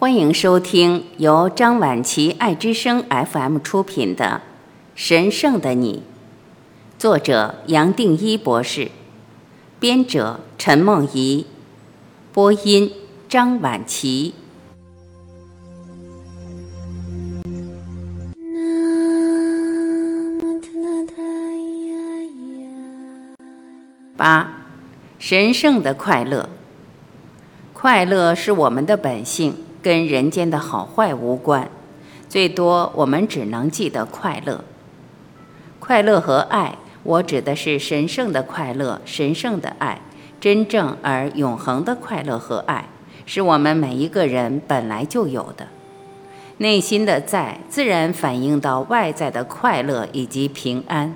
[0.00, 4.40] 欢迎收听由张晚琪爱之声 FM 出品的
[4.94, 6.02] 《神圣的你》，
[6.98, 8.90] 作者杨定一博士，
[9.78, 11.44] 编者陈梦怡，
[12.32, 12.90] 播音
[13.28, 14.32] 张晚琪。
[24.16, 24.64] 八，
[25.18, 26.48] 神圣的快乐。
[27.74, 29.54] 快乐是我们的本性。
[29.82, 31.68] 跟人间的好坏无关，
[32.28, 34.64] 最多我们只能记得快乐。
[35.78, 40.00] 快乐和爱，我指的是神圣的快乐、神圣的爱，
[40.40, 42.88] 真正而永恒的快乐和爱，
[43.26, 45.68] 是我们每一个人本来就有的。
[46.58, 51.14] 内心的在，自然反映到外在的快乐以及平安。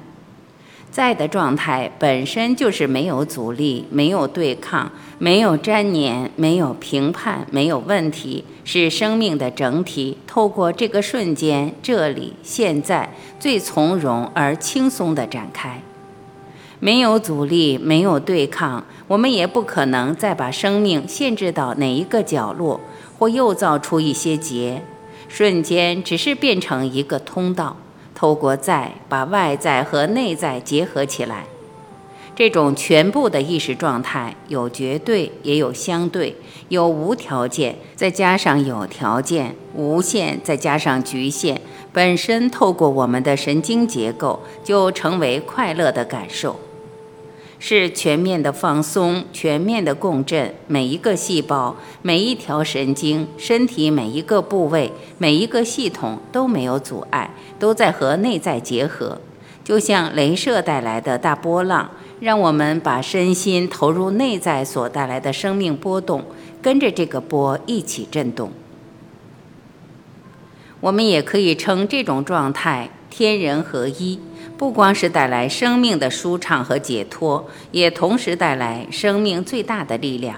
[0.90, 10.18] 在的状态本身就是没有阻力、没有对抗、没有粘黏、没有评判、没有问题，是生命的整体。
[10.26, 15.82] 透过这个瞬间，这里现在最从容而轻松地展开，
[16.80, 22.80] 没有阻力、没有对抗，我们也不可能再把生命限制到哪一个角落，
[23.18, 24.82] 或又造出一些结。
[25.28, 27.76] 瞬间只是变成一个通道。
[28.14, 31.46] 透过在把外在和内在结合起来，
[32.36, 36.34] 这种全部的意识状态有绝对，也有相对，
[36.68, 41.60] 有无条件，再加上有条件，无限再加上局限，
[41.92, 46.58] 本身透过我们的神经结构就成为快乐的感受。
[47.60, 59.18] 是全面的放松，全面的共振，每一个细胞、每一条神经、身体每一个部位、每一个系统都没有阻碍，都在和内在结合，
[59.64, 66.24] 就像镭射带来的大波浪，让我们把身心投入内在所带来的生命波动，
[66.62, 68.52] 跟着这个波一起震动。
[70.80, 74.20] 我们也可以称这种状态天人合一。
[74.56, 80.36] 不光是带来生命的舒畅和解脱，也同时带来生命最大的力量。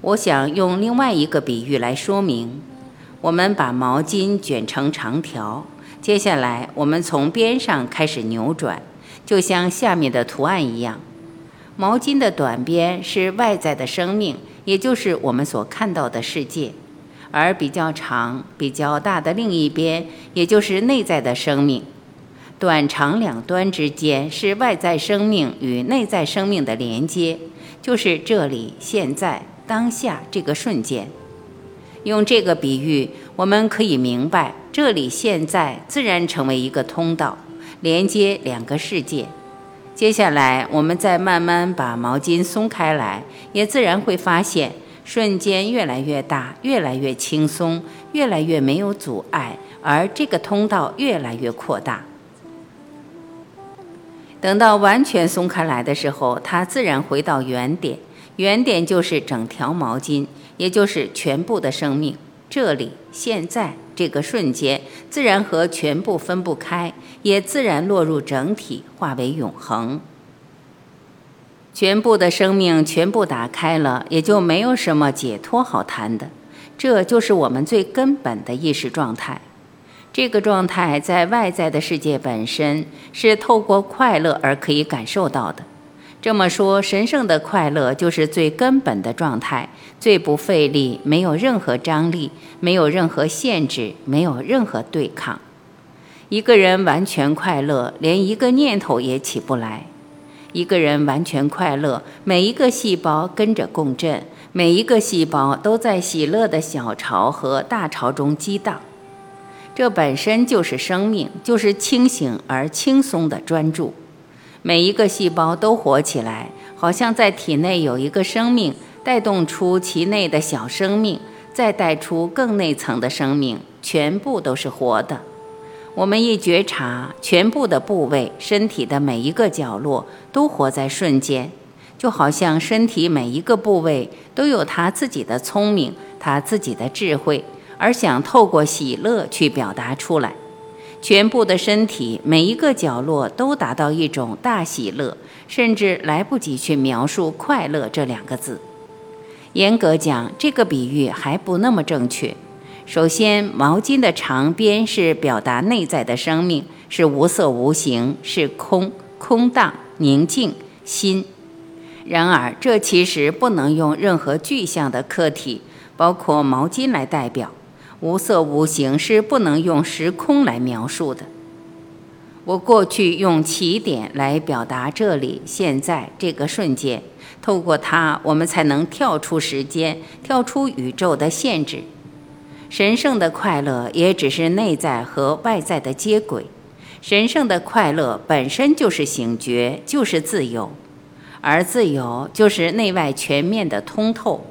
[0.00, 2.62] 我想用另外一个比喻来说明：
[3.20, 5.66] 我们把毛巾卷成长条，
[6.02, 8.82] 接下来我们从边上开始扭转，
[9.24, 10.98] 就像下面的图案一样。
[11.76, 16.72] 毛巾的短边是外在的生命，也就是我们所看到的世界；
[17.30, 20.04] 而比较长、比较大的另一边，
[20.34, 21.84] 也就是内在的生命。
[22.58, 27.38] 短长两端之间是外在生命与内在生命的连接，
[27.80, 31.06] 就是这里、现在、当下这个瞬间。
[32.04, 37.38] 用这个比喻，我们可以明白，这里现在自然成为一个通道，
[37.80, 39.26] 连接两个世界。
[39.94, 44.72] 接下来，我们再慢慢把毛巾松开来，也自然会发现，
[45.04, 52.04] 瞬间越来越大，越来越轻松，越来越没有阻碍，而这个通道越来越扩大。
[54.40, 57.96] 等到完全松开来的时候，它自然回到原点。
[58.36, 60.26] 原点就是整条毛巾，
[60.56, 62.16] 也就是全部的生命。
[62.48, 66.92] 这里、现在这个瞬间，自然和全部分不开，
[67.22, 70.00] 也自然落入整体，化为永恒。
[71.72, 76.28] 全部的生命全部打开了，也就没有什么解脱好谈的。
[76.76, 79.40] 这就是我们最根本的意识状态。
[80.12, 85.64] 这个状态在外在的世界本身是透过快乐而可以感受到的。
[86.22, 89.68] 这么说，神圣的快乐就是最根本的状态，
[89.98, 95.40] 最不费力，没有任何张力，没有任何限制，没有任何对抗。
[96.28, 99.86] 一个人完全快乐，连一个念头也起不来。
[100.52, 104.22] 一个人完全快乐，每一个细胞跟着共振，
[104.52, 108.80] 每一个细胞都在喜乐的小潮和大潮中激荡。
[109.74, 113.92] 这本身就是生命，就是清醒而轻松的专注。
[114.62, 121.18] 每一个细胞都活起来，好像在体内有一个生命，带动出其内的小生命，
[121.52, 125.20] 再带出更内层的生命，全部都是活的。
[125.94, 131.50] 我们一觉察，全部的部位、身体的每一个角落都活在瞬间，
[131.98, 137.44] 就好像身体每一个部位都有他自己的聪明，他自己的智慧。
[137.76, 140.32] 而想透过喜乐去表达出来，
[141.02, 145.16] 全部的身体每一个角落都达到一种大喜乐，
[145.48, 148.60] 甚至来不及去描述快乐这两个字。
[149.52, 152.34] 严格讲，这个比喻还不那么正确。
[152.86, 160.54] 首先，毛巾的长边是表达内在的生命，是无色无形，是空、空荡、宁静、
[160.84, 161.24] 心。
[162.06, 165.60] 然而，这其实不能用任何具象的客体。
[165.94, 167.52] 包括毛巾来代表。
[168.02, 171.24] 无色无形是不能用时空来描述的。
[172.44, 177.00] 我过去用起点来表达这里、现在这个瞬间，
[177.40, 181.84] 透过它，我们才能跳出时间，跳出宇宙的限制。
[182.68, 186.46] 神圣的快乐也只是内在和外在的接轨。
[187.00, 190.72] 神圣的快乐本身就是醒觉，就是自由，
[191.40, 194.44] 而自由就是内外全面的通透。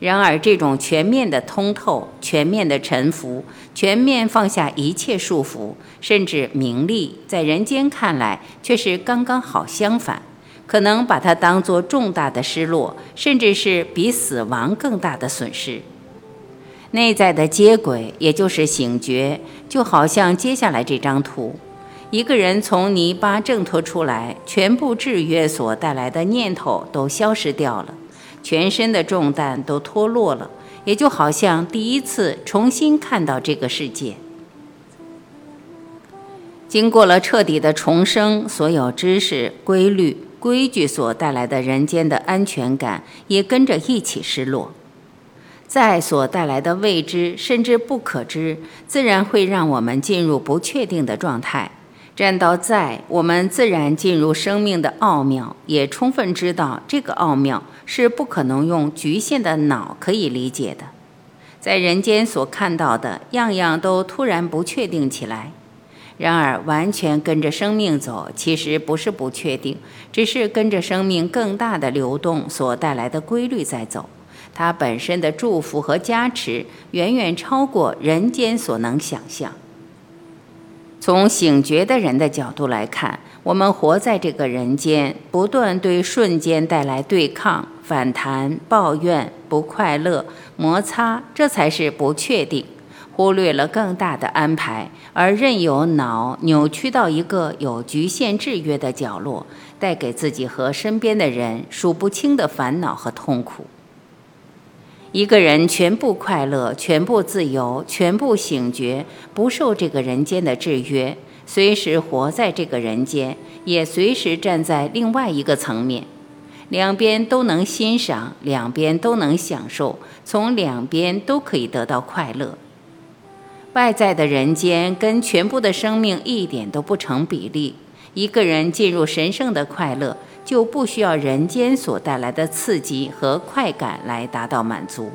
[0.00, 3.44] 然而，这种全面的通透、全面的臣服、
[3.74, 10.20] 全面放下一切束缚，甚至名利，在人间看来却是刚刚好相反，
[10.66, 15.80] 可能把它当作重大的失落，甚至是比死亡更大的损失。
[16.90, 21.56] 内在的接轨，也就是醒觉，就好像接下来这张图：
[22.10, 27.94] 一个人从泥巴挣脱出来，全部制约所带来的念头都消失掉了。
[28.44, 30.50] 全身的重担都脱落了，
[30.84, 34.14] 也就好像第一次重新看到这个世界。
[36.68, 44.72] 经过了彻底的重生，所有知识、规律、规矩所带来的人间的安全感也跟着一起失落。
[45.66, 51.70] 在所带来的未知甚至不可知，自然会让我们进入不确定的状态。
[52.16, 60.84] 站到在，我们自然进入生命的奥妙，也充分知道这个奥妙是不可能用局限的脑可以理解的。
[61.60, 65.50] 在人间所看到的样样都突然不确定起来。
[66.16, 69.76] 然而，完全跟着生命走，其实不是不确定，
[70.12, 74.08] 只是跟着生命更大的流动所带来的规律在走。
[74.54, 79.52] 它本身的祝福和加持，远远超过人间所能想象。
[81.04, 90.24] 从醒觉的人的角度来看，我们活在这个人间，不断对瞬间带来对抗、反弹、抱怨、不快乐、
[90.56, 92.64] 摩擦，这才是不确定。
[93.12, 99.44] 忽略了更大的安排，而任由脑扭曲到一个有局限制约的角落，
[99.78, 103.66] 带给自己和身边的人数不清的烦恼和痛苦。
[105.14, 111.16] 一个人全部快乐，全部自由，全部醒觉，不受这个人间的制约，
[111.46, 116.02] 随时活在这个人间，也随时站在另外一个层面，
[116.68, 122.58] 两边都能欣赏，两边都能享受，从两边都可以得到快乐。
[123.74, 127.76] 外在的人间跟全部的生命一点都不成比例。
[128.14, 130.16] 一个人进入神圣的快乐。
[130.44, 135.10] 就不需要人间所带来的刺激和快感来达到满足，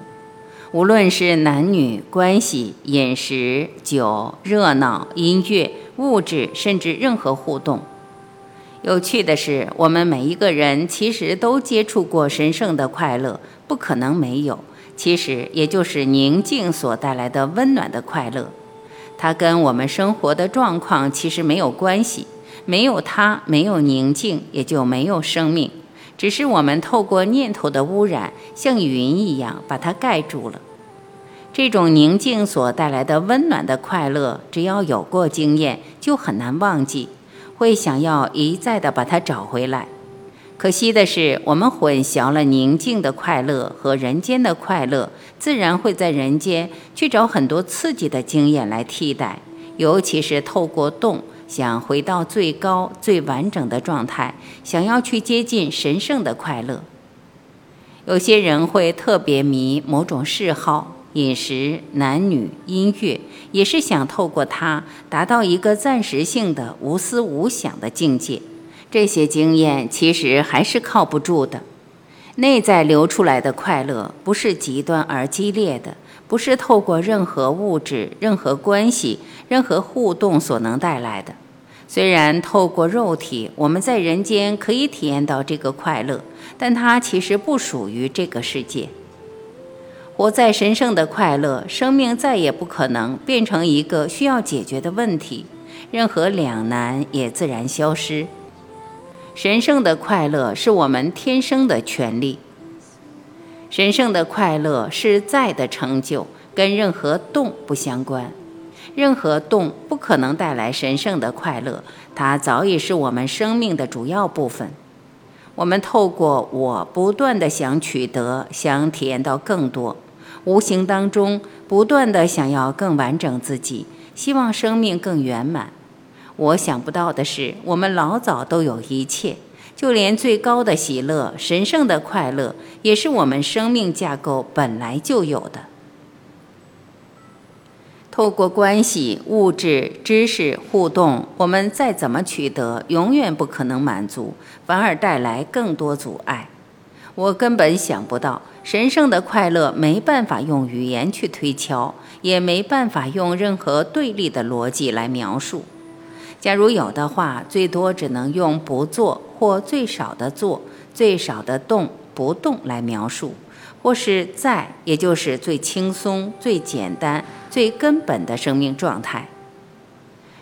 [0.72, 7.81] 无论是男女关系、饮食、酒、热闹、音乐、物质，甚至任何互动。
[8.81, 14.57] 有趣的是，我们每一个人其实都接触过神圣的快乐，不可能没有。
[14.98, 18.50] 其实也就是宁静所带来的温暖的快乐，
[19.16, 22.25] 它跟我们生活的状况其实没有关系。
[22.69, 25.71] 没有它，没有宁静，也就没有生命。
[26.16, 30.62] 只是我们透过念头的污染，像云一样把它盖住了。
[31.51, 37.10] 这种宁静所带来的温暖的快乐，只要有过经验，就很难忘记，
[37.57, 39.88] 会想要一再的把它找回来。
[40.56, 49.40] 可惜的是，我们混淆了宁静的快乐和人间的快乐，自然会在人间去找很多刺激的经验来替代，
[49.78, 51.23] 尤其是透过动。
[51.49, 56.83] 想回到最高、最完整的状态，想要去接近神圣的快乐。
[58.06, 63.19] 有些人会特别迷某种嗜好、饮食、男女、音乐，
[63.51, 68.41] 也是想透过它达到一个暂时性的无思无想的境界。
[68.91, 71.61] 这些经验其实还是靠不住的。
[72.35, 75.97] 内在流出来的快乐，不是极端而激烈的。
[76.30, 79.19] 不是透过任何物质、任何关系、
[79.50, 81.33] 任何互动所能带来的。
[81.88, 86.21] 虽然透过肉体，我们在人间可以体验到这个快乐，
[86.56, 88.90] 但它其实不属于这个世界。
[90.16, 95.45] 活在神圣的快乐，生命再也不可能变成一个需要解决的问题，
[95.90, 98.28] 任何两难也自然消失。
[99.33, 102.38] 神圣的快乐是我们天生的权利。
[103.69, 108.31] 神圣的快乐是在的成就，跟任何动不相关，
[108.95, 111.83] 任何动不可能带来神圣的快乐。
[112.16, 114.71] 它早已是我们生命的主要部分。
[115.54, 119.95] 我们透过我不断的想取得，想体验到更多，
[120.45, 123.85] 无形当中不断的想要更完整自己，
[124.16, 125.71] 希望生命更圆满。
[126.38, 129.35] 我想不到的是，我们老早都有一切。
[129.80, 135.62] 就连最高的喜乐、神圣的快乐，也是我们生命架构本来就有的。
[138.12, 144.33] 透过关系、物质、知识互动，我们再怎么取得，永远不可能满足，
[144.66, 146.50] 反而带来更多阻碍。
[147.16, 155.64] 我根本想不到，神圣的快乐没办法用语言去推敲，也没办法用任何对立的逻辑来描述。
[156.42, 160.62] 假如有的话，最多只能用不做或最少的做、
[160.94, 163.34] 最少的动不动来描述。
[163.81, 169.30] 或是在，也就是最轻松、最简单、最根本的生命状态。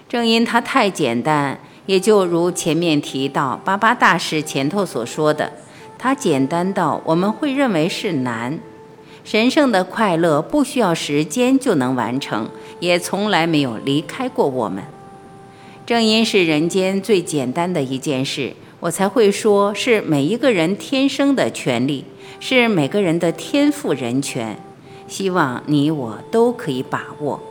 [0.10, 5.52] 正因它太简单，也就如前面提到巴巴大师前头所说的，
[6.00, 8.58] 它简单到我们会认为是难。
[9.24, 12.50] 神圣的快乐不需要时间就能完成，
[12.80, 14.84] 也从来没有离开过我们。
[15.86, 22.06] 正因是人间最简单的一件事，我才会说是每一个人天生的权利。
[22.40, 24.62] 是每个人的天赋人权，
[25.08, 27.42] 希望你我都可以把握。